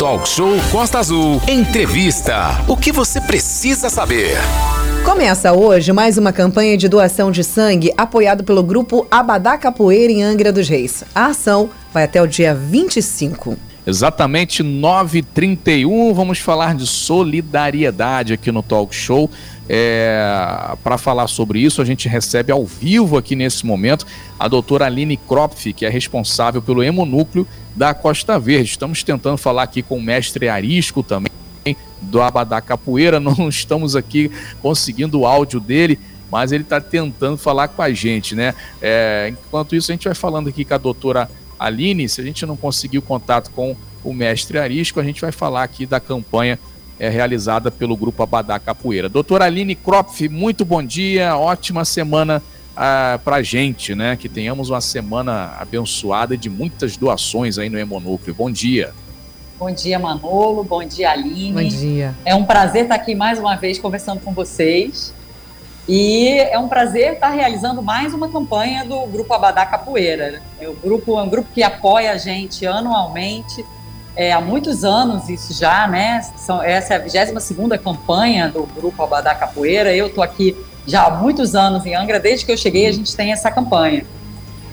Talk 0.00 0.26
Show 0.26 0.52
Costa 0.72 0.98
Azul. 0.98 1.42
Entrevista. 1.46 2.58
O 2.66 2.74
que 2.74 2.90
você 2.90 3.20
precisa 3.20 3.90
saber? 3.90 4.38
Começa 5.04 5.52
hoje 5.52 5.92
mais 5.92 6.16
uma 6.16 6.32
campanha 6.32 6.74
de 6.74 6.88
doação 6.88 7.30
de 7.30 7.44
sangue 7.44 7.92
apoiado 7.98 8.42
pelo 8.42 8.62
grupo 8.62 9.06
Abadá 9.10 9.58
Capoeira 9.58 10.10
em 10.10 10.22
Angra 10.22 10.50
dos 10.50 10.66
Reis. 10.70 11.04
A 11.14 11.26
ação 11.26 11.68
vai 11.92 12.04
até 12.04 12.22
o 12.22 12.26
dia 12.26 12.54
25. 12.54 13.58
Exatamente 13.86 14.62
9h31, 14.62 16.12
vamos 16.12 16.38
falar 16.38 16.74
de 16.74 16.86
solidariedade 16.86 18.34
aqui 18.34 18.52
no 18.52 18.62
Talk 18.62 18.94
Show. 18.94 19.30
É, 19.68 20.76
Para 20.84 20.98
falar 20.98 21.28
sobre 21.28 21.60
isso, 21.60 21.80
a 21.80 21.84
gente 21.84 22.08
recebe 22.08 22.52
ao 22.52 22.66
vivo 22.66 23.16
aqui 23.16 23.34
nesse 23.34 23.64
momento 23.64 24.06
a 24.38 24.48
doutora 24.48 24.84
Aline 24.84 25.16
Kropf, 25.16 25.72
que 25.72 25.86
é 25.86 25.88
responsável 25.88 26.60
pelo 26.60 26.82
hemonúcleo 26.82 27.46
da 27.74 27.94
Costa 27.94 28.38
Verde. 28.38 28.70
Estamos 28.70 29.02
tentando 29.02 29.38
falar 29.38 29.62
aqui 29.62 29.80
com 29.80 29.96
o 29.96 30.02
mestre 30.02 30.48
Arisco 30.48 31.02
também, 31.02 31.30
do 32.02 32.20
Abadá 32.20 32.60
Capoeira, 32.60 33.18
não 33.20 33.48
estamos 33.48 33.96
aqui 33.96 34.30
conseguindo 34.60 35.20
o 35.20 35.26
áudio 35.26 35.58
dele, 35.58 35.98
mas 36.30 36.52
ele 36.52 36.64
está 36.64 36.80
tentando 36.80 37.38
falar 37.38 37.68
com 37.68 37.80
a 37.80 37.90
gente, 37.92 38.34
né? 38.34 38.54
É, 38.82 39.32
enquanto 39.32 39.74
isso, 39.74 39.90
a 39.90 39.94
gente 39.94 40.04
vai 40.04 40.14
falando 40.14 40.48
aqui 40.48 40.66
com 40.66 40.74
a 40.74 40.78
doutora 40.78 41.30
Aline, 41.60 42.08
se 42.08 42.20
a 42.20 42.24
gente 42.24 42.46
não 42.46 42.56
conseguir 42.56 42.96
o 42.98 43.02
contato 43.02 43.50
com 43.50 43.76
o 44.02 44.14
mestre 44.14 44.58
Arisco, 44.58 44.98
a 44.98 45.04
gente 45.04 45.20
vai 45.20 45.30
falar 45.30 45.62
aqui 45.62 45.84
da 45.84 46.00
campanha 46.00 46.58
é, 46.98 47.10
realizada 47.10 47.70
pelo 47.70 47.94
Grupo 47.96 48.22
Abadá 48.22 48.58
Capoeira. 48.58 49.10
Doutora 49.10 49.44
Aline 49.44 49.74
Kropf, 49.74 50.26
muito 50.28 50.64
bom 50.64 50.82
dia, 50.82 51.36
ótima 51.36 51.84
semana 51.84 52.42
ah, 52.74 53.20
para 53.22 53.36
a 53.36 53.42
gente, 53.42 53.94
né? 53.94 54.16
Que 54.16 54.26
tenhamos 54.26 54.70
uma 54.70 54.80
semana 54.80 55.54
abençoada 55.58 56.34
de 56.34 56.48
muitas 56.48 56.96
doações 56.96 57.58
aí 57.58 57.68
no 57.68 57.78
Hemonúcleo. 57.78 58.34
Bom 58.34 58.50
dia. 58.50 58.94
Bom 59.58 59.70
dia, 59.70 59.98
Manolo. 59.98 60.64
Bom 60.64 60.82
dia, 60.82 61.10
Aline. 61.10 61.52
Bom 61.52 61.68
dia. 61.68 62.14
É 62.24 62.34
um 62.34 62.44
prazer 62.44 62.84
estar 62.84 62.94
aqui 62.94 63.14
mais 63.14 63.38
uma 63.38 63.54
vez 63.56 63.78
conversando 63.78 64.20
com 64.20 64.32
vocês. 64.32 65.12
E 65.92 66.38
é 66.38 66.56
um 66.56 66.68
prazer 66.68 67.14
estar 67.14 67.30
realizando 67.30 67.82
mais 67.82 68.14
uma 68.14 68.28
campanha 68.28 68.84
do 68.84 69.06
Grupo 69.06 69.34
Abadá 69.34 69.66
Capoeira. 69.66 70.40
O 70.62 70.72
grupo 70.74 71.18
é 71.18 71.22
um 71.24 71.28
grupo 71.28 71.48
que 71.52 71.64
apoia 71.64 72.12
a 72.12 72.16
gente 72.16 72.64
anualmente, 72.64 73.66
é, 74.14 74.32
há 74.32 74.40
muitos 74.40 74.84
anos 74.84 75.28
isso 75.28 75.52
já, 75.52 75.88
né? 75.88 76.22
São, 76.36 76.62
essa 76.62 76.94
é 76.94 76.96
a 76.96 77.00
22 77.00 77.80
campanha 77.82 78.48
do 78.48 78.62
Grupo 78.66 79.02
Abadá 79.02 79.34
Capoeira. 79.34 79.92
Eu 79.92 80.06
estou 80.06 80.22
aqui 80.22 80.56
já 80.86 81.06
há 81.06 81.10
muitos 81.10 81.56
anos 81.56 81.84
em 81.84 81.96
Angra, 81.96 82.20
desde 82.20 82.46
que 82.46 82.52
eu 82.52 82.56
cheguei 82.56 82.86
a 82.86 82.92
gente 82.92 83.16
tem 83.16 83.32
essa 83.32 83.50
campanha. 83.50 84.06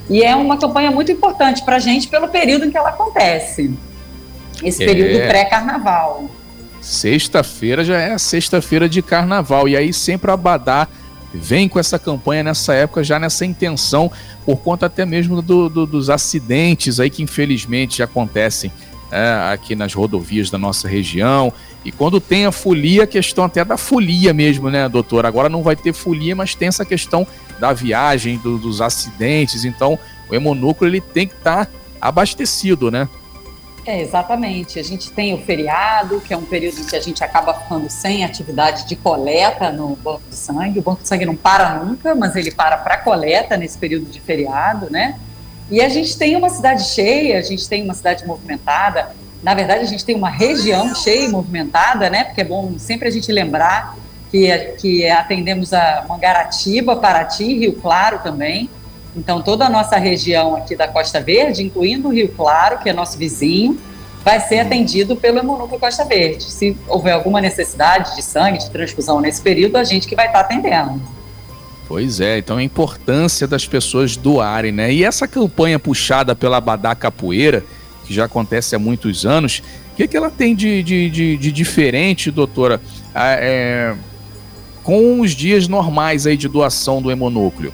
E 0.07 0.21
é 0.21 0.35
uma 0.35 0.59
campanha 0.59 0.91
muito 0.91 1.11
importante 1.11 1.65
para 1.65 1.77
a 1.77 1.79
gente 1.79 2.07
pelo 2.09 2.27
período 2.27 2.65
em 2.65 2.69
que 2.69 2.77
ela 2.77 2.89
acontece. 2.89 3.75
Esse 4.63 4.85
período 4.85 5.19
é. 5.19 5.27
pré-carnaval. 5.27 6.29
Sexta-feira 6.79 7.83
já 7.83 7.99
é 7.99 8.13
a 8.13 8.19
sexta-feira 8.19 8.87
de 8.87 9.01
carnaval. 9.01 9.67
E 9.67 9.75
aí 9.75 9.91
sempre 9.91 10.29
a 10.29 10.35
Abadá 10.35 10.87
vem 11.33 11.67
com 11.67 11.79
essa 11.79 11.99
campanha 11.99 12.43
nessa 12.43 12.73
época, 12.73 13.03
já 13.03 13.19
nessa 13.19 13.45
intenção, 13.45 14.11
por 14.45 14.57
conta 14.57 14.85
até 14.85 15.05
mesmo 15.05 15.41
do, 15.41 15.69
do, 15.69 15.85
dos 15.85 16.09
acidentes 16.09 16.99
aí 16.99 17.09
que 17.09 17.23
infelizmente 17.23 18.01
acontecem 18.01 18.71
é, 19.11 19.51
aqui 19.53 19.75
nas 19.75 19.93
rodovias 19.93 20.49
da 20.49 20.57
nossa 20.57 20.87
região. 20.87 21.51
E 21.83 21.91
quando 21.91 22.19
tem 22.19 22.45
a 22.45 22.51
folia, 22.51 23.03
a 23.03 23.07
questão 23.07 23.45
até 23.45 23.63
da 23.63 23.77
folia 23.77 24.33
mesmo, 24.33 24.69
né, 24.69 24.89
doutor? 24.89 25.25
Agora 25.25 25.47
não 25.47 25.63
vai 25.63 25.75
ter 25.75 25.93
folia, 25.93 26.35
mas 26.35 26.55
tem 26.55 26.67
essa 26.67 26.83
questão 26.83 27.25
da 27.59 27.71
viagem, 27.71 28.37
do, 28.37 28.57
dos 28.57 28.81
acidentes. 28.81 29.63
Então, 29.63 29.97
o 30.29 30.35
hemonúcleo 30.35 30.89
ele 30.89 31.01
tem 31.01 31.27
que 31.27 31.35
estar 31.35 31.65
tá 31.65 31.71
abastecido, 32.01 32.91
né? 32.91 33.07
É, 33.87 34.01
exatamente. 34.01 34.77
A 34.79 34.83
gente 34.83 35.09
tem 35.09 35.33
o 35.33 35.37
feriado, 35.37 36.19
que 36.19 36.33
é 36.33 36.37
um 36.37 36.43
período 36.43 36.81
em 36.81 36.83
que 36.83 36.95
a 36.97 36.99
gente 36.99 37.23
acaba 37.23 37.53
ficando 37.53 37.89
sem 37.89 38.25
atividade 38.25 38.85
de 38.85 38.97
coleta 38.97 39.71
no 39.71 39.95
banco 39.95 40.23
de 40.29 40.35
sangue. 40.35 40.79
O 40.79 40.81
banco 40.81 41.03
de 41.03 41.07
sangue 41.07 41.25
não 41.25 41.37
para 41.37 41.75
nunca, 41.75 42.13
mas 42.13 42.35
ele 42.35 42.51
para 42.51 42.75
para 42.75 42.97
coleta 42.97 43.55
nesse 43.55 43.77
período 43.77 44.07
de 44.07 44.19
feriado, 44.19 44.89
né? 44.91 45.17
E 45.71 45.81
a 45.81 45.87
gente 45.87 46.17
tem 46.17 46.35
uma 46.35 46.49
cidade 46.49 46.83
cheia, 46.83 47.39
a 47.39 47.41
gente 47.41 47.65
tem 47.69 47.81
uma 47.81 47.93
cidade 47.93 48.27
movimentada. 48.27 49.15
Na 49.41 49.53
verdade, 49.53 49.83
a 49.83 49.87
gente 49.87 50.03
tem 50.03 50.15
uma 50.17 50.29
região 50.29 50.93
cheia 50.93 51.23
e 51.23 51.29
movimentada, 51.29 52.09
né? 52.09 52.25
Porque 52.25 52.41
é 52.41 52.45
bom 52.45 52.77
sempre 52.77 53.07
a 53.07 53.11
gente 53.11 53.31
lembrar 53.31 53.95
que, 54.29 54.53
que 54.79 55.09
atendemos 55.09 55.73
a 55.73 56.03
Mangaratiba, 56.09 56.97
Paraty, 56.97 57.59
Rio 57.59 57.73
Claro 57.73 58.19
também. 58.19 58.69
Então, 59.17 59.41
toda 59.41 59.65
a 59.65 59.69
nossa 59.69 59.97
região 59.97 60.55
aqui 60.55 60.75
da 60.75 60.87
Costa 60.87 61.19
Verde, 61.19 61.63
incluindo 61.63 62.07
o 62.07 62.13
Rio 62.13 62.29
Claro, 62.29 62.77
que 62.77 62.87
é 62.87 62.93
nosso 62.93 63.17
vizinho, 63.17 63.79
vai 64.23 64.39
ser 64.39 64.59
atendido 64.59 65.15
pelo 65.15 65.39
Hemonúcleo 65.39 65.79
Costa 65.79 66.05
Verde. 66.05 66.43
Se 66.43 66.77
houver 66.87 67.13
alguma 67.13 67.41
necessidade 67.41 68.15
de 68.15 68.21
sangue, 68.21 68.59
de 68.59 68.69
transfusão 68.69 69.19
nesse 69.19 69.41
período, 69.41 69.75
a 69.75 69.83
gente 69.83 70.07
que 70.07 70.15
vai 70.15 70.27
estar 70.27 70.41
atendendo. 70.41 71.01
Pois 71.87 72.19
é, 72.19 72.37
então 72.37 72.57
a 72.57 72.63
importância 72.63 73.47
das 73.47 73.65
pessoas 73.65 74.15
doarem, 74.15 74.71
né? 74.71 74.93
E 74.93 75.03
essa 75.03 75.27
campanha 75.27 75.79
puxada 75.79 76.35
pela 76.35 76.61
Badá 76.61 76.93
Capoeira, 76.93 77.63
que 78.05 78.13
já 78.13 78.25
acontece 78.25 78.75
há 78.75 78.79
muitos 78.79 79.25
anos, 79.25 79.63
o 79.93 79.95
que, 79.95 80.07
que 80.07 80.15
ela 80.15 80.29
tem 80.29 80.53
de, 80.53 80.83
de, 80.83 81.09
de, 81.09 81.37
de 81.37 81.51
diferente, 81.51 82.29
doutora, 82.29 82.79
é, 83.15 83.95
com 84.83 85.21
os 85.21 85.31
dias 85.31 85.67
normais 85.67 86.27
aí 86.27 86.37
de 86.37 86.47
doação 86.47 87.01
do 87.01 87.09
hemonúcleo? 87.09 87.73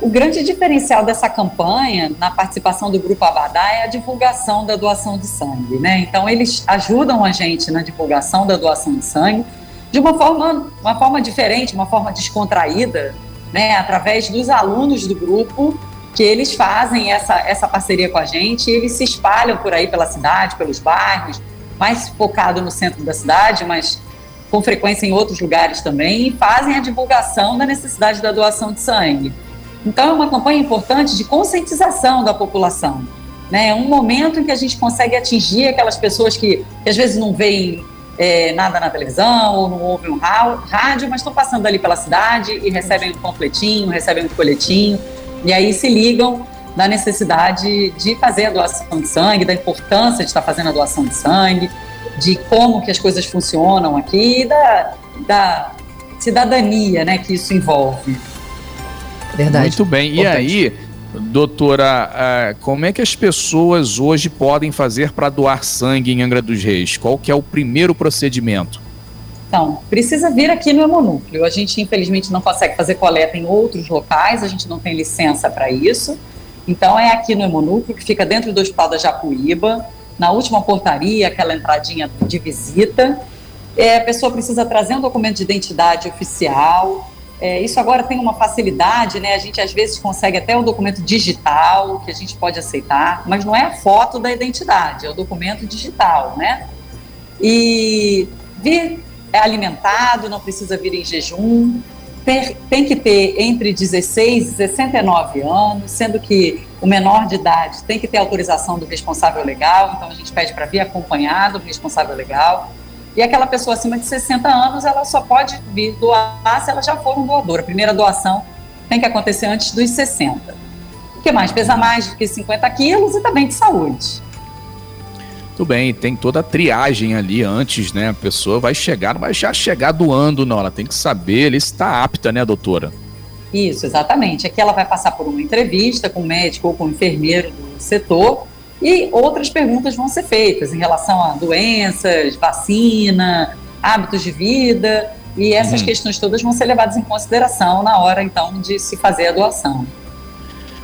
O 0.00 0.08
grande 0.08 0.42
diferencial 0.42 1.04
dessa 1.04 1.28
campanha, 1.28 2.10
na 2.18 2.30
participação 2.30 2.90
do 2.90 2.98
Grupo 2.98 3.22
Abadá, 3.22 3.70
é 3.70 3.82
a 3.82 3.86
divulgação 3.86 4.64
da 4.64 4.74
doação 4.74 5.18
de 5.18 5.26
sangue, 5.26 5.78
né? 5.78 6.00
Então, 6.00 6.26
eles 6.26 6.64
ajudam 6.66 7.22
a 7.22 7.32
gente 7.32 7.70
na 7.70 7.82
divulgação 7.82 8.46
da 8.46 8.56
doação 8.56 8.94
de 8.94 9.04
sangue, 9.04 9.44
de 9.92 9.98
uma 9.98 10.16
forma, 10.16 10.72
uma 10.80 10.98
forma 10.98 11.20
diferente, 11.20 11.74
uma 11.74 11.84
forma 11.84 12.12
descontraída, 12.12 13.14
né, 13.52 13.76
através 13.76 14.30
dos 14.30 14.48
alunos 14.48 15.06
do 15.06 15.14
grupo, 15.14 15.78
que 16.14 16.22
eles 16.22 16.54
fazem 16.54 17.12
essa, 17.12 17.34
essa 17.34 17.68
parceria 17.68 18.08
com 18.08 18.16
a 18.16 18.24
gente, 18.24 18.70
e 18.70 18.74
eles 18.74 18.92
se 18.92 19.04
espalham 19.04 19.58
por 19.58 19.74
aí 19.74 19.86
pela 19.86 20.06
cidade, 20.06 20.56
pelos 20.56 20.78
bairros, 20.78 21.42
mais 21.78 22.08
focado 22.08 22.62
no 22.62 22.70
centro 22.70 23.02
da 23.02 23.12
cidade, 23.12 23.66
mas 23.66 24.00
com 24.50 24.62
frequência 24.62 25.04
em 25.06 25.12
outros 25.12 25.40
lugares 25.40 25.82
também, 25.82 26.28
e 26.28 26.32
fazem 26.32 26.74
a 26.76 26.80
divulgação 26.80 27.58
da 27.58 27.66
necessidade 27.66 28.22
da 28.22 28.32
doação 28.32 28.72
de 28.72 28.80
sangue. 28.80 29.32
Então, 29.84 30.10
é 30.10 30.12
uma 30.12 30.28
campanha 30.28 30.58
importante 30.58 31.16
de 31.16 31.24
conscientização 31.24 32.22
da 32.22 32.34
população. 32.34 33.02
Né? 33.50 33.68
É 33.68 33.74
um 33.74 33.88
momento 33.88 34.38
em 34.38 34.44
que 34.44 34.52
a 34.52 34.56
gente 34.56 34.76
consegue 34.76 35.16
atingir 35.16 35.68
aquelas 35.68 35.96
pessoas 35.96 36.36
que, 36.36 36.64
que 36.82 36.90
às 36.90 36.96
vezes 36.96 37.16
não 37.16 37.32
veem 37.32 37.84
é, 38.18 38.52
nada 38.52 38.78
na 38.78 38.90
televisão 38.90 39.56
ou 39.56 39.68
não 39.68 39.80
ouvem 39.80 40.10
um 40.10 40.18
rádio, 40.18 41.08
mas 41.08 41.20
estão 41.20 41.32
passando 41.32 41.66
ali 41.66 41.78
pela 41.78 41.96
cidade 41.96 42.52
e 42.52 42.70
recebem 42.70 43.12
um 43.12 43.18
panfletinho, 43.18 43.88
recebem 43.88 44.26
um 44.26 44.28
folhetinho, 44.28 44.98
e 45.44 45.52
aí 45.52 45.72
se 45.72 45.88
ligam 45.88 46.46
da 46.76 46.86
necessidade 46.86 47.90
de 47.92 48.14
fazer 48.16 48.46
a 48.46 48.50
doação 48.50 49.00
de 49.00 49.08
sangue, 49.08 49.44
da 49.44 49.54
importância 49.54 50.22
de 50.22 50.30
estar 50.30 50.42
fazendo 50.42 50.68
a 50.68 50.72
doação 50.72 51.04
de 51.04 51.14
sangue, 51.14 51.70
de 52.18 52.36
como 52.48 52.82
que 52.82 52.90
as 52.90 52.98
coisas 52.98 53.24
funcionam 53.24 53.96
aqui 53.96 54.42
e 54.42 54.46
da, 54.46 54.94
da 55.26 55.72
cidadania 56.18 57.04
né, 57.04 57.18
que 57.18 57.34
isso 57.34 57.54
envolve. 57.54 58.16
Verdade. 59.34 59.68
Muito 59.68 59.84
bem. 59.84 60.14
E 60.14 60.26
aí, 60.26 60.72
Doutora, 61.12 62.08
uh, 62.12 62.60
como 62.60 62.86
é 62.86 62.92
que 62.92 63.02
as 63.02 63.16
pessoas 63.16 63.98
hoje 63.98 64.30
podem 64.30 64.70
fazer 64.70 65.10
para 65.10 65.28
doar 65.28 65.64
sangue 65.64 66.12
em 66.12 66.22
Angra 66.22 66.40
dos 66.40 66.62
Reis? 66.62 66.96
Qual 66.96 67.18
que 67.18 67.32
é 67.32 67.34
o 67.34 67.42
primeiro 67.42 67.94
procedimento? 67.94 68.80
Então, 69.48 69.80
precisa 69.90 70.30
vir 70.30 70.48
aqui 70.48 70.72
no 70.72 70.82
hemonúcleo. 70.82 71.44
A 71.44 71.50
gente, 71.50 71.80
infelizmente, 71.80 72.32
não 72.32 72.40
consegue 72.40 72.76
fazer 72.76 72.94
coleta 72.94 73.36
em 73.36 73.44
outros 73.44 73.88
locais, 73.88 74.44
a 74.44 74.48
gente 74.48 74.68
não 74.68 74.78
tem 74.78 74.94
licença 74.94 75.50
para 75.50 75.68
isso. 75.68 76.16
Então, 76.68 76.96
é 76.96 77.10
aqui 77.10 77.34
no 77.34 77.42
hemonúcleo, 77.42 77.96
que 77.96 78.04
fica 78.04 78.24
dentro 78.24 78.52
do 78.52 78.60
Hospital 78.60 78.90
da 78.90 78.98
Japuíba, 78.98 79.84
na 80.16 80.30
última 80.30 80.62
portaria, 80.62 81.26
aquela 81.26 81.56
entradinha 81.56 82.08
de 82.22 82.38
visita. 82.38 83.18
É, 83.76 83.96
a 83.96 84.04
pessoa 84.04 84.30
precisa 84.30 84.64
trazer 84.64 84.94
um 84.94 85.00
documento 85.00 85.38
de 85.38 85.42
identidade 85.42 86.08
oficial, 86.08 87.10
é, 87.40 87.60
isso 87.60 87.80
agora 87.80 88.02
tem 88.02 88.18
uma 88.18 88.34
facilidade, 88.34 89.18
né? 89.18 89.34
A 89.34 89.38
gente 89.38 89.60
às 89.60 89.72
vezes 89.72 89.98
consegue 89.98 90.36
até 90.36 90.56
um 90.56 90.62
documento 90.62 91.00
digital 91.00 92.00
que 92.00 92.10
a 92.10 92.14
gente 92.14 92.36
pode 92.36 92.58
aceitar, 92.58 93.22
mas 93.26 93.44
não 93.44 93.56
é 93.56 93.62
a 93.62 93.70
foto 93.72 94.18
da 94.18 94.30
identidade, 94.30 95.06
é 95.06 95.10
o 95.10 95.14
documento 95.14 95.66
digital, 95.66 96.34
né? 96.36 96.68
E 97.40 98.28
vir 98.58 99.02
é 99.32 99.38
alimentado, 99.38 100.28
não 100.28 100.40
precisa 100.40 100.76
vir 100.76 100.92
em 100.92 101.04
jejum, 101.04 101.80
ter, 102.24 102.56
tem 102.68 102.84
que 102.84 102.96
ter 102.96 103.40
entre 103.40 103.72
16 103.72 104.48
e 104.48 104.54
69 104.56 105.40
anos, 105.40 105.90
sendo 105.90 106.20
que 106.20 106.66
o 106.80 106.86
menor 106.86 107.26
de 107.26 107.36
idade 107.36 107.82
tem 107.84 107.98
que 107.98 108.06
ter 108.06 108.18
autorização 108.18 108.78
do 108.78 108.86
responsável 108.86 109.44
legal, 109.44 109.94
então 109.96 110.08
a 110.08 110.14
gente 110.14 110.32
pede 110.32 110.52
para 110.52 110.66
vir 110.66 110.80
acompanhado 110.80 111.58
do 111.58 111.64
responsável 111.64 112.14
legal. 112.14 112.72
E 113.16 113.22
aquela 113.22 113.46
pessoa 113.46 113.74
acima 113.74 113.98
de 113.98 114.06
60 114.06 114.48
anos, 114.48 114.84
ela 114.84 115.04
só 115.04 115.20
pode 115.20 115.60
vir 115.72 115.92
doar 115.96 116.62
se 116.64 116.70
ela 116.70 116.82
já 116.82 116.96
for 116.96 117.18
um 117.18 117.26
doador. 117.26 117.60
A 117.60 117.62
primeira 117.62 117.92
doação 117.92 118.44
tem 118.88 119.00
que 119.00 119.06
acontecer 119.06 119.46
antes 119.46 119.72
dos 119.72 119.90
60. 119.90 120.54
O 121.16 121.22
que 121.22 121.32
mais? 121.32 121.52
Pesa 121.52 121.76
mais 121.76 122.08
do 122.08 122.16
que 122.16 122.26
50 122.26 122.68
quilos 122.70 123.14
e 123.14 123.20
também 123.20 123.46
de 123.46 123.54
saúde. 123.54 124.22
Muito 125.48 125.64
bem, 125.64 125.92
tem 125.92 126.16
toda 126.16 126.40
a 126.40 126.42
triagem 126.42 127.14
ali 127.14 127.42
antes, 127.42 127.92
né? 127.92 128.08
A 128.08 128.14
pessoa 128.14 128.58
vai 128.58 128.74
chegar, 128.74 129.18
vai 129.18 129.34
já 129.34 129.52
chegar 129.52 129.92
doando, 129.92 130.46
não. 130.46 130.58
Ela 130.58 130.70
tem 130.70 130.86
que 130.86 130.94
saber 130.94 131.40
ele 131.40 131.58
está 131.58 132.02
apta, 132.02 132.32
né, 132.32 132.44
doutora? 132.44 132.90
Isso, 133.52 133.84
exatamente. 133.84 134.46
Aqui 134.46 134.60
ela 134.60 134.72
vai 134.72 134.86
passar 134.86 135.10
por 135.10 135.26
uma 135.26 135.42
entrevista 135.42 136.08
com 136.08 136.22
o 136.22 136.26
médico 136.26 136.68
ou 136.68 136.74
com 136.74 136.84
o 136.84 136.88
enfermeiro 136.88 137.50
do 137.50 137.78
setor 137.78 138.46
e 138.82 139.08
outras 139.12 139.50
perguntas 139.50 139.94
vão 139.94 140.08
ser 140.08 140.22
feitas 140.24 140.72
em 140.72 140.78
relação 140.78 141.22
a 141.22 141.32
doenças, 141.32 142.36
vacina, 142.36 143.56
hábitos 143.82 144.22
de 144.22 144.30
vida 144.30 145.10
e 145.36 145.52
essas 145.52 145.80
uhum. 145.80 145.86
questões 145.86 146.18
todas 146.18 146.42
vão 146.42 146.52
ser 146.52 146.64
levadas 146.64 146.96
em 146.96 147.02
consideração 147.02 147.82
na 147.82 147.98
hora 147.98 148.22
então 148.22 148.60
de 148.60 148.78
se 148.78 148.96
fazer 148.96 149.28
a 149.28 149.32
doação. 149.32 149.86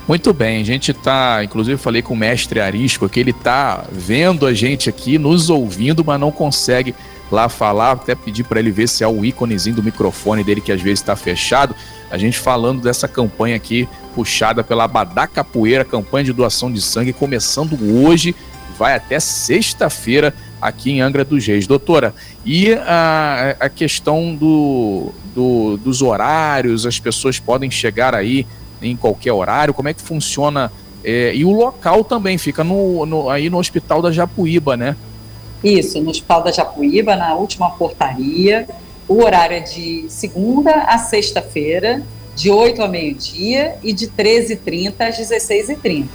Muito 0.06 0.32
bem, 0.32 0.60
a 0.60 0.64
gente 0.64 0.92
está, 0.92 1.42
inclusive 1.42 1.76
falei 1.76 2.00
com 2.00 2.14
o 2.14 2.16
mestre 2.16 2.60
Arisco, 2.60 3.08
que 3.08 3.18
ele 3.18 3.32
está 3.32 3.84
vendo 3.90 4.46
a 4.46 4.54
gente 4.54 4.88
aqui, 4.88 5.18
nos 5.18 5.50
ouvindo, 5.50 6.04
mas 6.04 6.20
não 6.20 6.30
consegue 6.30 6.94
lá 7.30 7.48
falar, 7.48 7.92
até 7.92 8.14
pedir 8.14 8.44
para 8.44 8.60
ele 8.60 8.70
ver 8.70 8.88
se 8.88 9.02
é 9.02 9.08
o 9.08 9.24
íconezinho 9.24 9.74
do 9.74 9.82
microfone 9.82 10.44
dele 10.44 10.60
que 10.60 10.70
às 10.70 10.80
vezes 10.80 11.00
está 11.00 11.16
fechado. 11.16 11.74
A 12.08 12.16
gente 12.16 12.38
falando 12.38 12.80
dessa 12.80 13.08
campanha 13.08 13.56
aqui 13.56 13.88
puxada 14.16 14.64
pela 14.64 14.84
Abadá 14.84 15.26
Capoeira, 15.26 15.84
campanha 15.84 16.24
de 16.24 16.32
doação 16.32 16.72
de 16.72 16.80
sangue, 16.80 17.12
começando 17.12 17.76
hoje, 18.02 18.34
vai 18.78 18.94
até 18.94 19.20
sexta-feira 19.20 20.32
aqui 20.58 20.90
em 20.90 21.02
Angra 21.02 21.22
dos 21.22 21.46
Reis. 21.46 21.66
Doutora, 21.66 22.14
e 22.42 22.72
a, 22.72 23.56
a 23.60 23.68
questão 23.68 24.34
do, 24.34 25.12
do, 25.34 25.76
dos 25.76 26.00
horários, 26.00 26.86
as 26.86 26.98
pessoas 26.98 27.38
podem 27.38 27.70
chegar 27.70 28.14
aí 28.14 28.46
em 28.80 28.96
qualquer 28.96 29.34
horário? 29.34 29.74
Como 29.74 29.90
é 29.90 29.92
que 29.92 30.00
funciona? 30.00 30.72
É, 31.04 31.34
e 31.34 31.44
o 31.44 31.50
local 31.50 32.02
também 32.02 32.38
fica 32.38 32.64
no, 32.64 33.04
no, 33.04 33.28
aí 33.28 33.50
no 33.50 33.58
Hospital 33.58 34.00
da 34.00 34.10
Japuíba, 34.10 34.78
né? 34.78 34.96
Isso, 35.62 36.00
no 36.00 36.10
Hospital 36.10 36.42
da 36.42 36.50
Japuíba, 36.50 37.14
na 37.16 37.34
última 37.34 37.70
portaria. 37.70 38.66
O 39.06 39.22
horário 39.22 39.58
é 39.58 39.60
de 39.60 40.06
segunda 40.08 40.72
a 40.72 40.96
sexta-feira, 40.96 42.02
de 42.36 42.50
8 42.50 42.82
a 42.82 42.86
meio-dia 42.86 43.76
e 43.82 43.92
de 43.92 44.08
13h30 44.08 44.94
às 45.00 45.18
16h30. 45.18 46.06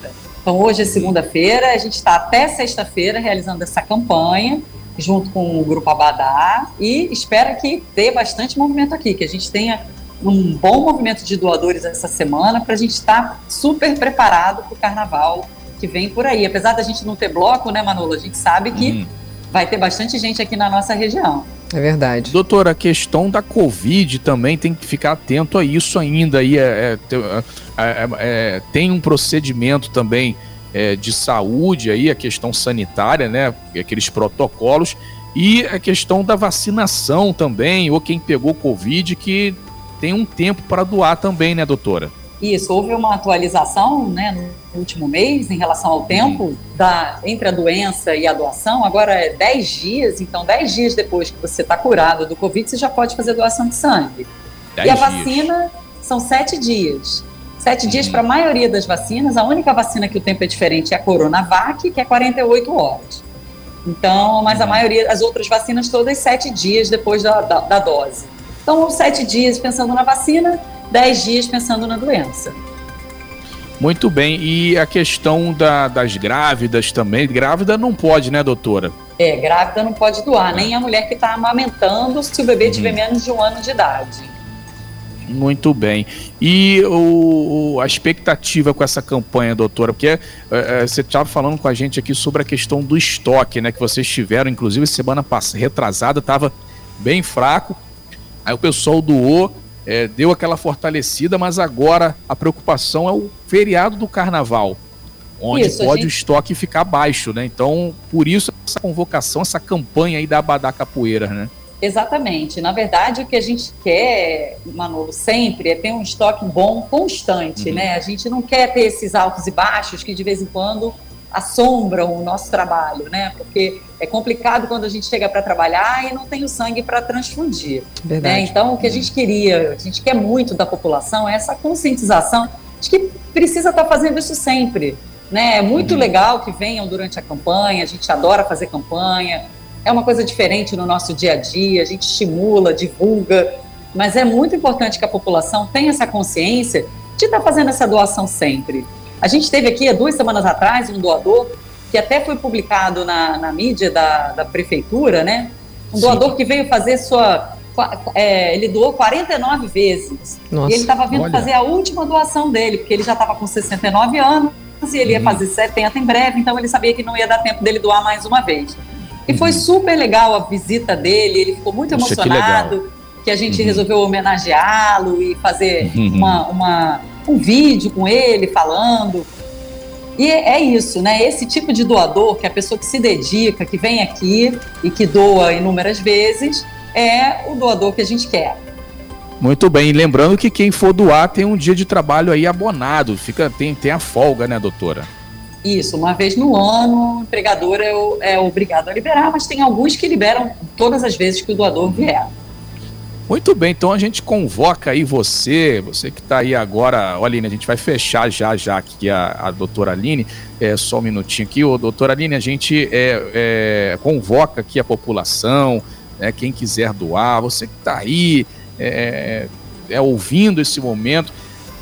Então, 0.41 0.59
hoje 0.59 0.83
é 0.83 0.85
segunda-feira, 0.85 1.73
a 1.73 1.77
gente 1.77 1.94
está 1.94 2.15
até 2.15 2.47
sexta-feira 2.47 3.19
realizando 3.19 3.63
essa 3.63 3.81
campanha, 3.81 4.62
junto 4.97 5.31
com 5.31 5.59
o 5.59 5.63
Grupo 5.63 5.89
Abadá, 5.89 6.68
e 6.79 7.12
espera 7.12 7.56
que 7.56 7.83
dê 7.95 8.12
bastante 8.12 8.57
movimento 8.57 8.94
aqui, 8.94 9.15
que 9.15 9.23
a 9.23 9.27
gente 9.27 9.51
tenha 9.51 9.81
um 10.23 10.56
bom 10.56 10.81
movimento 10.81 11.23
de 11.23 11.35
doadores 11.35 11.83
essa 11.83 12.07
semana 12.07 12.62
para 12.62 12.75
a 12.75 12.77
gente 12.77 12.91
estar 12.91 13.21
tá 13.21 13.39
super 13.50 13.97
preparado 13.97 14.63
para 14.63 14.73
o 14.73 14.77
carnaval 14.77 15.50
que 15.79 15.88
vem 15.88 16.09
por 16.09 16.27
aí. 16.27 16.45
Apesar 16.45 16.73
da 16.73 16.83
gente 16.83 17.03
não 17.03 17.15
ter 17.15 17.29
bloco, 17.29 17.71
né, 17.71 17.81
Manolo? 17.81 18.13
A 18.13 18.19
gente 18.19 18.38
sabe 18.38 18.71
que 18.71 18.91
uhum. 18.91 19.06
vai 19.51 19.65
ter 19.65 19.77
bastante 19.77 20.19
gente 20.19 20.39
aqui 20.39 20.56
na 20.56 20.69
nossa 20.69 20.94
região. 20.94 21.44
É 21.73 21.79
verdade. 21.79 22.31
Doutora, 22.31 22.71
a 22.71 22.75
questão 22.75 23.29
da 23.29 23.41
Covid 23.41 24.19
também 24.19 24.57
tem 24.57 24.73
que 24.73 24.85
ficar 24.85 25.13
atento 25.13 25.57
a 25.57 25.63
isso 25.63 25.97
ainda. 25.97 26.39
Aí 26.39 26.57
é, 26.57 26.97
é, 27.12 27.44
é, 27.77 28.09
é 28.19 28.62
tem 28.73 28.91
um 28.91 29.00
procedimento 29.00 29.89
também 29.89 30.35
é, 30.73 30.95
de 30.95 31.13
saúde 31.13 31.89
aí, 31.89 32.09
a 32.09 32.15
questão 32.15 32.51
sanitária, 32.51 33.29
né? 33.29 33.53
Aqueles 33.77 34.09
protocolos. 34.09 34.97
E 35.35 35.65
a 35.65 35.79
questão 35.79 36.23
da 36.23 36.35
vacinação 36.35 37.31
também, 37.31 37.89
ou 37.89 38.01
quem 38.01 38.19
pegou 38.19 38.53
Covid, 38.53 39.15
que 39.15 39.56
tem 40.01 40.12
um 40.13 40.25
tempo 40.25 40.62
para 40.63 40.83
doar 40.83 41.15
também, 41.15 41.56
né, 41.56 41.65
doutora? 41.65 42.12
Isso, 42.41 42.73
houve 42.73 42.93
uma 42.93 43.13
atualização 43.13 44.07
né, 44.07 44.49
no 44.73 44.79
último 44.79 45.07
mês 45.07 45.51
em 45.51 45.57
relação 45.57 45.91
ao 45.91 46.03
tempo 46.03 46.45
uhum. 46.45 46.57
da, 46.75 47.19
entre 47.23 47.47
a 47.47 47.51
doença 47.51 48.15
e 48.15 48.25
a 48.25 48.33
doação. 48.33 48.83
Agora 48.83 49.13
é 49.13 49.29
10 49.29 49.67
dias, 49.67 50.21
então 50.21 50.43
10 50.43 50.73
dias 50.73 50.95
depois 50.95 51.29
que 51.29 51.39
você 51.39 51.61
está 51.61 51.77
curado 51.77 52.25
do 52.25 52.35
Covid, 52.35 52.69
você 52.69 52.77
já 52.77 52.89
pode 52.89 53.15
fazer 53.15 53.33
doação 53.33 53.69
de 53.69 53.75
sangue. 53.75 54.25
E 54.75 54.81
a 54.81 54.83
dias. 54.95 54.99
vacina 54.99 55.71
são 56.01 56.19
7 56.19 56.57
dias. 56.57 57.23
Sete 57.59 57.85
dias 57.85 58.07
uhum. 58.07 58.11
para 58.11 58.21
a 58.21 58.23
maioria 58.23 58.67
das 58.67 58.87
vacinas. 58.87 59.37
A 59.37 59.44
única 59.44 59.71
vacina 59.71 60.07
que 60.07 60.17
o 60.17 60.21
tempo 60.21 60.44
é 60.44 60.47
diferente 60.47 60.95
é 60.95 60.97
a 60.97 60.99
Coronavac, 60.99 61.91
que 61.91 62.01
é 62.01 62.03
48 62.03 62.75
horas. 62.75 63.23
Então, 63.85 64.41
mas 64.44 64.59
a 64.59 64.63
uhum. 64.63 64.69
maioria, 64.71 65.11
as 65.11 65.21
outras 65.21 65.47
vacinas 65.47 65.87
todas, 65.87 66.17
sete 66.17 66.49
dias 66.49 66.89
depois 66.89 67.21
da, 67.21 67.41
da, 67.41 67.59
da 67.59 67.77
dose. 67.77 68.25
Então, 68.63 68.89
sete 68.89 69.23
dias 69.23 69.59
pensando 69.59 69.94
na 69.94 70.01
vacina, 70.01 70.59
dez 70.91 71.23
dias 71.23 71.47
pensando 71.47 71.88
na 71.88 71.97
doença. 71.97 72.53
Muito 73.79 74.11
bem. 74.11 74.39
E 74.39 74.77
a 74.77 74.85
questão 74.85 75.51
da, 75.51 75.88
das 75.88 76.15
grávidas 76.15 76.91
também. 76.91 77.27
Grávida 77.27 77.77
não 77.79 77.95
pode, 77.95 78.29
né, 78.29 78.43
doutora? 78.43 78.91
É, 79.17 79.38
grávida 79.38 79.81
não 79.81 79.93
pode 79.93 80.23
doar, 80.23 80.51
é. 80.51 80.55
nem 80.55 80.75
a 80.75 80.79
mulher 80.79 81.07
que 81.07 81.15
está 81.15 81.33
amamentando 81.33 82.21
se 82.21 82.41
o 82.41 82.45
bebê 82.45 82.65
uhum. 82.65 82.71
tiver 82.71 82.91
menos 82.91 83.23
de 83.23 83.31
um 83.31 83.41
ano 83.41 83.59
de 83.61 83.71
idade. 83.71 84.29
Muito 85.27 85.73
bem. 85.73 86.05
E 86.39 86.83
o, 86.85 87.79
a 87.81 87.85
expectativa 87.85 88.73
com 88.73 88.83
essa 88.83 89.01
campanha, 89.01 89.55
doutora? 89.55 89.94
Porque 89.94 90.07
é, 90.07 90.19
é, 90.51 90.87
você 90.87 91.01
estava 91.01 91.25
falando 91.25 91.57
com 91.57 91.67
a 91.67 91.73
gente 91.73 91.99
aqui 91.99 92.13
sobre 92.13 92.41
a 92.41 92.45
questão 92.45 92.81
do 92.81 92.97
estoque, 92.97 93.61
né? 93.61 93.71
Que 93.71 93.79
vocês 93.79 94.07
tiveram, 94.07 94.51
inclusive 94.51 94.85
semana 94.85 95.23
passada, 95.23 95.57
retrasada, 95.57 96.19
estava 96.19 96.51
bem 96.99 97.23
fraco. 97.23 97.75
Aí 98.45 98.53
o 98.53 98.57
pessoal 98.57 99.01
doou, 99.01 99.55
é, 99.86 100.07
deu 100.07 100.31
aquela 100.31 100.57
fortalecida, 100.57 101.38
mas 101.38 101.60
agora 101.60 102.16
a 102.28 102.36
preocupação 102.36 103.07
é 103.07 103.12
o 103.12 103.30
feriado 103.48 103.95
do 103.95 104.07
carnaval, 104.07 104.78
onde 105.39 105.68
isso, 105.68 105.83
pode 105.83 106.04
gente... 106.04 106.06
o 106.06 106.13
estoque 106.13 106.56
ficar 106.56 106.83
baixo, 106.83 107.33
né? 107.33 107.45
Então, 107.45 107.94
por 108.10 108.28
isso 108.28 108.54
essa 108.66 108.80
convocação, 108.80 109.42
essa 109.42 109.60
campanha 109.60 110.19
aí 110.19 110.28
da 110.28 110.38
Abadá 110.38 110.72
Capoeira, 110.72 111.28
né? 111.28 111.50
Exatamente. 111.81 112.62
Na 112.62 112.72
verdade, 112.72 113.24
o 113.24 113.25
que 113.25 113.36
a 113.36 113.42
gente 113.42 113.74
quer, 113.83 114.60
Manolo, 114.66 115.12
sempre 115.12 115.69
é 115.69 115.75
ter 115.75 115.92
um 115.92 116.04
estoque 116.04 116.45
bom, 116.45 116.83
constante, 116.83 117.69
uhum. 117.69 117.75
né? 117.75 117.95
A 117.95 118.00
gente 118.00 118.30
não 118.30 118.42
quer 118.42 118.72
ter 118.72 118.81
esses 118.81 119.16
altos 119.16 119.48
e 119.48 119.51
baixos 119.51 120.04
que 120.04 120.13
de 120.13 120.24
vez 120.24 120.42
em 120.42 120.45
quando 120.45 120.94
assombram 121.31 122.13
o 122.13 122.24
nosso 122.24 122.51
trabalho, 122.51 123.10
né? 123.10 123.31
Porque 123.38 123.81
é 124.00 124.06
complicado 124.06 124.68
quando 124.68 124.83
a 124.83 124.89
gente 124.89 125.06
chega 125.06 125.30
para 125.30 125.42
trabalhar 125.42 126.10
e 126.10 126.13
não 126.13 126.25
tem 126.25 126.44
o 126.44 126.50
sangue 126.50 126.83
para 126.83 127.01
transfundir. 127.01 127.83
Né? 128.04 128.42
Então, 128.42 128.74
o 128.74 128.78
que 128.78 128.88
a 128.88 128.89
gente 128.89 129.12
queria, 129.12 129.74
a 129.74 129.81
gente 129.81 130.01
quer 130.01 130.13
muito 130.13 130.54
da 130.54 130.66
população 130.66 131.30
é 131.30 131.36
essa 131.36 131.56
conscientização 131.56 132.50
de 132.81 132.89
que 132.89 133.00
precisa 133.33 133.69
estar 133.69 133.83
tá 133.83 133.89
fazendo 133.89 134.19
isso 134.19 134.36
sempre. 134.36 134.98
Né? 135.31 135.57
É 135.57 135.62
muito 135.62 135.94
uhum. 135.94 136.00
legal 136.00 136.42
que 136.42 136.51
venham 136.51 136.86
durante 136.88 137.18
a 137.18 137.22
campanha, 137.22 137.83
a 137.83 137.88
gente 137.88 138.12
adora 138.12 138.44
fazer 138.44 138.68
campanha, 138.68 139.45
é 139.86 139.92
uma 139.92 140.04
coisa 140.04 140.24
diferente 140.24 140.75
no 140.75 140.86
nosso 140.86 141.13
dia 141.13 141.33
a 141.33 141.35
dia, 141.38 141.81
a 141.81 141.85
gente 141.85 142.04
estimula, 142.04 142.73
divulga, 142.73 143.54
mas 143.95 144.16
é 144.16 144.23
muito 144.23 144.56
importante 144.56 145.00
que 145.00 145.06
a 145.06 145.07
população 145.07 145.68
tenha 145.68 145.90
essa 145.90 146.06
consciência 146.06 146.85
de 147.18 147.26
estar 147.26 147.38
tá 147.38 147.44
fazendo 147.44 147.69
essa 147.69 147.88
doação 147.88 148.28
sempre. 148.28 148.85
A 149.21 149.28
gente 149.28 149.51
teve 149.51 149.68
aqui 149.68 149.87
há 149.87 149.94
duas 149.94 150.16
semanas 150.16 150.45
atrás 150.45 150.90
um 150.90 150.99
doador 150.99 151.47
que 151.92 151.97
até 151.97 152.21
foi 152.21 152.37
publicado 152.37 153.06
na, 153.06 153.37
na 153.37 153.51
mídia 153.51 153.92
da, 153.92 154.30
da 154.30 154.45
prefeitura, 154.45 155.23
né? 155.23 155.51
Um 155.94 155.97
Sim. 155.97 156.01
doador 156.01 156.35
que 156.35 156.45
veio 156.45 156.68
fazer 156.68 156.97
sua. 156.97 157.57
É, 158.16 158.56
ele 158.56 158.68
doou 158.68 158.94
49 158.94 159.68
vezes. 159.68 160.40
Nossa, 160.49 160.71
e 160.71 160.73
ele 160.73 160.81
estava 160.81 161.06
vindo 161.07 161.23
olha. 161.23 161.31
fazer 161.31 161.54
a 161.54 161.61
última 161.61 162.06
doação 162.06 162.49
dele, 162.49 162.80
porque 162.80 162.94
ele 162.94 163.04
já 163.04 163.13
estava 163.13 163.35
com 163.35 163.45
69 163.45 164.18
anos 164.18 164.51
e 164.94 164.97
ele 164.97 165.11
ia 165.11 165.19
uhum. 165.19 165.23
fazer 165.23 165.45
70 165.47 165.99
em 165.99 166.06
breve, 166.06 166.40
então 166.40 166.57
ele 166.57 166.68
sabia 166.68 166.94
que 166.94 167.04
não 167.04 167.16
ia 167.16 167.28
dar 167.28 167.37
tempo 167.40 167.63
dele 167.63 167.80
doar 167.80 168.04
mais 168.04 168.25
uma 168.25 168.42
vez. 168.42 168.75
E 169.28 169.31
uhum. 169.31 169.37
foi 169.37 169.51
super 169.54 169.95
legal 169.95 170.33
a 170.35 170.40
visita 170.40 170.95
dele, 170.95 171.40
ele 171.40 171.56
ficou 171.56 171.71
muito 171.71 171.95
Poxa, 171.95 172.13
emocionado 172.13 172.92
que, 173.18 173.25
que, 173.25 173.31
a 173.31 173.35
gente 173.35 173.61
uhum. 173.61 173.68
resolveu 173.68 173.99
homenageá-lo 173.99 175.21
e 175.21 175.35
fazer 175.35 175.92
uhum. 175.95 176.16
uma, 176.16 176.47
uma 176.47 177.01
um 177.28 177.37
vídeo 177.37 177.92
com 177.92 178.07
ele 178.07 178.47
falando. 178.47 179.25
E 180.18 180.30
é 180.30 180.59
isso, 180.59 181.01
né? 181.01 181.23
Esse 181.23 181.45
tipo 181.45 181.73
de 181.73 181.83
doador, 181.83 182.35
que 182.35 182.45
é 182.45 182.49
a 182.49 182.54
pessoa 182.54 182.78
que 182.78 182.85
se 182.85 182.99
dedica, 182.99 183.66
que 183.66 183.78
vem 183.78 184.01
aqui 184.01 184.57
e 184.83 184.92
que 184.92 185.06
doa 185.06 185.54
inúmeras 185.54 185.99
vezes, 185.99 186.66
é 186.94 187.49
o 187.49 187.56
doador 187.56 187.94
que 187.94 188.01
a 188.01 188.06
gente 188.06 188.28
quer. 188.28 188.57
Muito 189.40 189.69
bem, 189.69 189.92
lembrando 189.92 190.37
que 190.37 190.51
quem 190.51 190.69
for 190.69 190.94
doar 190.94 191.28
tem 191.30 191.45
um 191.45 191.57
dia 191.57 191.73
de 191.73 191.85
trabalho 191.85 192.31
aí 192.31 192.45
abonado, 192.45 193.18
fica 193.18 193.49
tem, 193.49 193.73
tem 193.73 193.90
a 193.90 193.97
folga, 193.97 194.47
né, 194.47 194.59
doutora? 194.59 195.04
Isso, 195.63 195.97
uma 195.97 196.13
vez 196.13 196.35
no 196.35 196.56
ano, 196.56 197.19
o 197.19 197.21
empregador 197.21 197.80
é, 197.81 198.33
é 198.33 198.40
obrigado 198.40 198.90
a 198.90 198.94
liberar, 198.94 199.31
mas 199.31 199.47
tem 199.47 199.61
alguns 199.61 199.95
que 199.95 200.07
liberam 200.07 200.51
todas 200.78 201.04
as 201.04 201.16
vezes 201.16 201.42
que 201.42 201.51
o 201.51 201.56
doador 201.56 201.92
vier. 201.92 202.28
Muito 203.30 203.56
bem, 203.56 203.71
então 203.71 203.94
a 203.94 203.97
gente 203.97 204.21
convoca 204.21 204.92
aí 204.92 205.04
você, 205.06 205.81
você 205.81 206.11
que 206.11 206.19
está 206.19 206.40
aí 206.40 206.54
agora, 206.54 207.18
olha, 207.18 207.31
Aline, 207.31 207.47
a 207.47 207.49
gente 207.49 207.66
vai 207.66 207.78
fechar 207.78 208.30
já 208.30 208.57
já 208.57 208.78
aqui 208.78 209.09
a, 209.09 209.31
a 209.40 209.51
doutora 209.51 209.92
Aline, 209.92 210.28
é, 210.59 210.75
só 210.75 210.99
um 210.99 211.01
minutinho 211.01 211.47
aqui, 211.47 211.63
ô 211.63 211.78
doutora 211.78 212.11
Aline, 212.11 212.35
a 212.35 212.40
gente 212.42 212.90
é, 212.92 213.31
é, 213.33 213.99
convoca 214.04 214.59
aqui 214.59 214.80
a 214.80 214.83
população, 214.83 215.81
né, 216.19 216.31
quem 216.31 216.51
quiser 216.51 216.92
doar, 216.92 217.42
você 217.42 217.68
que 217.68 217.73
está 217.80 217.99
aí 217.99 218.45
é, 218.78 219.47
é, 219.90 220.01
ouvindo 220.01 220.59
esse 220.59 220.81
momento, 220.81 221.31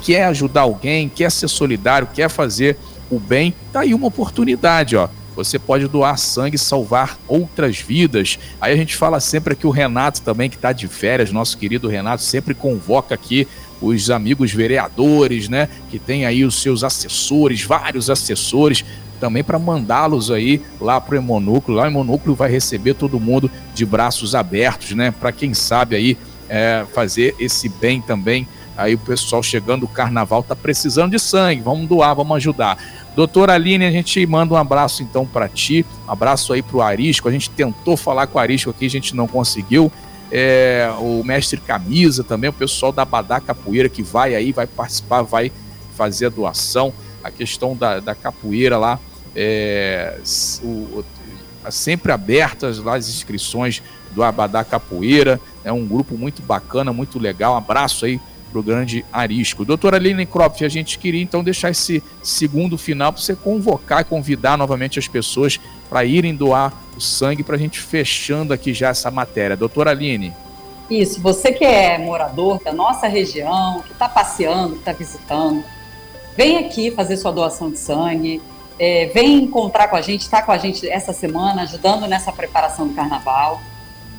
quer 0.04 0.26
ajudar 0.26 0.62
alguém, 0.62 1.10
quer 1.10 1.32
ser 1.32 1.48
solidário, 1.48 2.08
quer 2.14 2.30
fazer 2.30 2.78
o 3.10 3.20
bem, 3.20 3.56
tá 3.74 3.82
aí 3.82 3.94
uma 3.94 4.08
oportunidade, 4.08 4.96
ó. 4.96 5.10
Você 5.44 5.58
pode 5.58 5.88
doar 5.88 6.18
sangue 6.18 6.56
e 6.56 6.60
salvar 6.60 7.18
outras 7.28 7.80
vidas. 7.80 8.38
Aí 8.60 8.74
a 8.74 8.76
gente 8.76 8.96
fala 8.96 9.20
sempre 9.20 9.54
aqui 9.54 9.66
o 9.66 9.72
Renato 9.72 10.22
também, 10.22 10.50
que 10.50 10.56
está 10.56 10.72
de 10.72 10.88
férias, 10.88 11.32
nosso 11.32 11.58
querido 11.58 11.88
Renato, 11.88 12.24
sempre 12.24 12.54
convoca 12.54 13.16
aqui 13.16 13.48
os 13.82 14.10
amigos 14.10 14.52
vereadores, 14.52 15.48
né? 15.48 15.70
Que 15.90 15.98
tem 15.98 16.26
aí 16.26 16.44
os 16.44 16.62
seus 16.62 16.84
assessores, 16.84 17.64
vários 17.64 18.10
assessores, 18.10 18.84
também 19.20 19.44
para 19.44 19.58
mandá-los 19.58 20.32
aí 20.32 20.62
lá 20.80 21.00
para 21.00 21.16
o 21.16 21.18
Hemonúcleo. 21.18 21.78
Lá 21.78 21.84
o 21.84 21.88
Hemonúcleo 21.88 22.36
vai 22.36 22.52
receber 22.52 22.94
todo 22.94 23.20
mundo 23.20 23.50
de 23.74 23.86
braços 23.86 24.36
abertos, 24.36 24.92
né? 24.92 25.12
Para 25.12 25.32
quem 25.32 25.54
sabe 25.54 25.96
aí 25.96 26.18
é, 26.50 26.86
fazer 26.94 27.36
esse 27.40 27.70
bem 27.70 28.02
também. 28.02 28.48
Aí 28.76 28.96
o 28.96 29.00
pessoal 29.00 29.44
chegando, 29.44 29.84
o 29.84 29.90
carnaval 29.90 30.42
tá 30.42 30.56
precisando 30.56 31.12
de 31.12 31.20
sangue, 31.20 31.62
vamos 31.62 31.88
doar, 31.88 32.16
vamos 32.16 32.38
ajudar. 32.38 32.78
Doutora 33.20 33.54
Aline, 33.54 33.86
a 33.86 33.92
gente 33.92 34.26
manda 34.26 34.54
um 34.54 34.58
abraço 34.58 35.04
então 35.04 35.26
para 35.26 35.50
ti, 35.50 35.86
um 36.08 36.12
abraço 36.14 36.54
aí 36.54 36.62
para 36.62 36.78
o 36.78 36.82
Arisco. 36.82 37.28
A 37.28 37.32
gente 37.34 37.50
tentou 37.50 37.98
falar 37.98 38.28
com 38.28 38.38
o 38.38 38.42
Arisco 38.42 38.70
aqui, 38.70 38.86
a 38.86 38.90
gente 38.90 39.14
não 39.14 39.28
conseguiu. 39.28 39.92
É, 40.32 40.90
o 41.00 41.22
mestre 41.22 41.60
Camisa 41.60 42.24
também, 42.24 42.50
o 42.50 42.54
pessoal 42.54 42.94
da 42.94 43.04
Badá 43.04 43.42
Capoeira 43.42 43.90
que 43.90 44.02
vai 44.02 44.36
aí, 44.36 44.54
vai 44.54 44.66
participar, 44.66 45.22
vai 45.24 45.52
fazer 45.98 46.28
a 46.28 46.30
doação. 46.30 46.94
A 47.22 47.30
questão 47.30 47.76
da, 47.76 48.00
da 48.00 48.16
capoeira 48.16 48.78
lá, 48.78 48.98
é, 49.36 50.18
o, 50.64 51.04
sempre 51.70 52.14
abertas 52.14 52.80
lá 52.80 52.96
as 52.96 53.10
inscrições 53.10 53.84
do 54.12 54.24
Abadá 54.24 54.64
Capoeira. 54.64 55.42
É 55.62 55.74
um 55.74 55.86
grupo 55.86 56.18
muito 56.18 56.42
bacana, 56.42 56.94
muito 56.94 57.20
legal. 57.20 57.56
Um 57.56 57.58
abraço 57.58 58.06
aí 58.06 58.18
pro 58.50 58.64
grande 58.64 59.06
Arisco. 59.12 59.64
Doutora 59.64 59.98
Aline 59.98 60.26
Kropf, 60.26 60.64
a 60.66 60.70
gente 60.70 60.98
queria 61.00 61.22
então 61.22 61.44
deixar 61.44 61.70
esse 61.70 62.04
segundo 62.22 62.78
final 62.78 63.14
para 63.14 63.22
você 63.22 63.36
convocar 63.36 64.02
e 64.02 64.06
convidar 64.06 64.58
novamente 64.58 65.00
as 65.00 65.08
pessoas 65.08 65.60
para 65.90 66.04
irem 66.04 66.36
doar 66.36 66.74
o 66.96 67.02
sangue 67.02 67.44
para 67.44 67.56
a 67.56 67.60
gente 67.60 67.80
fechando 67.80 68.54
aqui 68.54 68.74
já 68.74 68.90
essa 68.90 69.10
matéria. 69.10 69.56
Doutora 69.56 69.92
Aline. 69.92 70.34
Isso, 70.90 71.22
você 71.22 71.52
que 71.52 71.64
é 71.64 71.98
morador 72.00 72.62
da 72.64 72.74
nossa 72.74 73.08
região, 73.08 73.82
que 73.86 73.92
está 73.92 74.10
passeando, 74.10 74.74
que 74.74 74.80
está 74.80 74.92
visitando, 74.92 75.64
vem 76.36 76.58
aqui 76.58 76.90
fazer 76.90 77.16
sua 77.16 77.32
doação 77.32 77.70
de 77.70 77.78
sangue, 77.78 78.42
é, 78.80 79.06
vem 79.08 79.44
encontrar 79.44 79.88
com 79.88 79.96
a 79.96 80.02
gente, 80.02 80.22
está 80.22 80.42
com 80.42 80.52
a 80.52 80.58
gente 80.58 80.90
essa 80.90 81.14
semana, 81.14 81.64
ajudando 81.64 82.08
nessa 82.08 82.32
preparação 82.32 82.88
do 82.88 82.94
carnaval. 82.94 83.62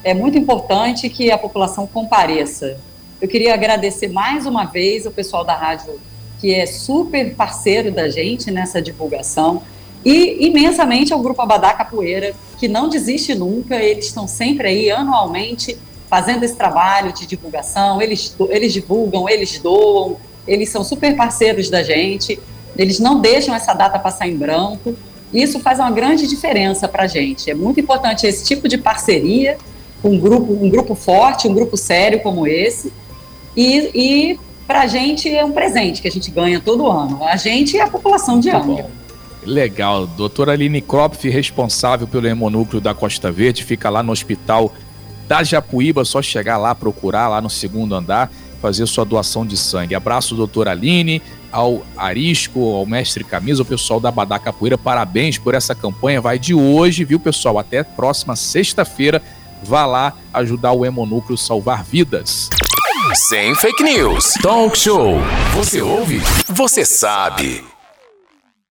É 0.05 0.15
muito 0.15 0.39
importante 0.39 1.09
que 1.09 1.31
a 1.31 1.39
população 1.39 1.87
compareça. 1.87 2.79
Eu 3.21 3.29
queria 3.29 3.53
agradecer 3.53 4.09
mais 4.09 4.47
uma 4.47 4.65
vez 4.65 5.05
o 5.05 5.11
pessoal 5.11 5.45
da 5.45 5.55
rádio, 5.55 6.01
que 6.41 6.55
é 6.55 6.65
super 6.65 7.35
parceiro 7.35 7.91
da 7.93 8.09
gente 8.09 8.51
nessa 8.51 8.81
divulgação, 8.81 9.63
e 10.03 10.47
imensamente 10.47 11.13
ao 11.13 11.21
Grupo 11.21 11.43
Abadá 11.43 11.75
Capoeira, 11.75 12.33
que 12.59 12.67
não 12.67 12.89
desiste 12.89 13.35
nunca, 13.35 13.77
eles 13.77 14.07
estão 14.07 14.27
sempre 14.27 14.69
aí 14.69 14.91
anualmente 14.91 15.77
fazendo 16.09 16.45
esse 16.45 16.57
trabalho 16.57 17.13
de 17.13 17.27
divulgação, 17.27 18.01
eles, 18.01 18.35
eles 18.49 18.73
divulgam, 18.73 19.29
eles 19.29 19.59
doam, 19.59 20.17
eles 20.49 20.71
são 20.71 20.83
super 20.83 21.15
parceiros 21.15 21.69
da 21.69 21.83
gente, 21.83 22.41
eles 22.75 22.99
não 22.99 23.21
deixam 23.21 23.55
essa 23.55 23.75
data 23.75 23.99
passar 23.99 24.27
em 24.27 24.37
branco, 24.37 24.97
isso 25.33 25.61
faz 25.61 25.79
uma 25.79 25.91
grande 25.91 26.27
diferença 26.27 26.89
para 26.89 27.03
a 27.03 27.07
gente. 27.07 27.51
É 27.51 27.55
muito 27.55 27.79
importante 27.79 28.27
esse 28.27 28.45
tipo 28.47 28.67
de 28.67 28.79
parceria 28.79 29.59
um 30.03 30.19
grupo, 30.19 30.53
um 30.53 30.71
grupo 30.71 30.95
forte, 30.95 31.47
um 31.47 31.55
grupo 31.55 31.77
sério 31.77 32.21
como 32.21 32.47
esse, 32.47 32.91
e, 33.57 33.91
e 33.95 34.41
para 34.67 34.83
a 34.83 34.87
gente 34.87 35.29
é 35.29 35.45
um 35.45 35.53
presente 35.53 36.01
que 36.01 36.09
a 36.09 36.11
gente 36.11 36.31
ganha 36.31 36.61
todo 36.61 36.87
ano. 36.87 37.25
A 37.25 37.37
gente 37.37 37.77
e 37.77 37.81
a 37.81 37.89
população 37.89 38.39
de 38.39 38.51
Angra. 38.51 38.89
Legal. 39.45 40.07
Doutora 40.07 40.53
Aline 40.53 40.81
Kropf, 40.81 41.29
responsável 41.29 42.07
pelo 42.07 42.27
hemonúcleo 42.27 42.81
da 42.81 42.95
Costa 42.95 43.33
Verde, 43.33 43.65
fica 43.65 43.89
lá 43.89 44.03
no 44.03 44.13
hospital 44.13 44.73
da 45.27 45.43
Japuíba, 45.43 46.05
só 46.05 46.21
chegar 46.21 46.57
lá, 46.57 46.75
procurar 46.75 47.29
lá 47.29 47.41
no 47.41 47.49
segundo 47.49 47.95
andar, 47.95 48.31
fazer 48.61 48.87
sua 48.87 49.05
doação 49.05 49.47
de 49.47 49.57
sangue. 49.57 49.95
Abraço, 49.95 50.35
doutora 50.35 50.73
Aline, 50.73 51.23
ao 51.51 51.83
Arisco, 51.97 52.75
ao 52.75 52.85
mestre 52.85 53.25
Camisa, 53.25 53.63
ao 53.63 53.67
pessoal 53.67 53.99
da 53.99 54.11
Badá 54.11 54.39
Capoeira, 54.39 54.77
parabéns 54.77 55.39
por 55.39 55.55
essa 55.55 55.75
campanha. 55.75 56.21
Vai 56.21 56.39
de 56.39 56.55
hoje, 56.55 57.05
viu, 57.05 57.19
pessoal? 57.19 57.59
Até 57.59 57.83
próxima 57.83 58.37
sexta-feira. 58.37 59.23
Vá 59.63 59.85
lá 59.85 60.15
ajudar 60.33 60.73
o 60.73 60.85
Hemonúcleo 60.85 61.35
a 61.35 61.39
salvar 61.39 61.85
vidas. 61.85 62.49
Sem 63.15 63.55
fake 63.55 63.83
news. 63.83 64.35
Talk 64.43 64.79
show. 64.79 65.15
Você 65.55 65.81
ouve? 65.81 66.21
Você 66.49 66.85
sabe. 66.85 67.70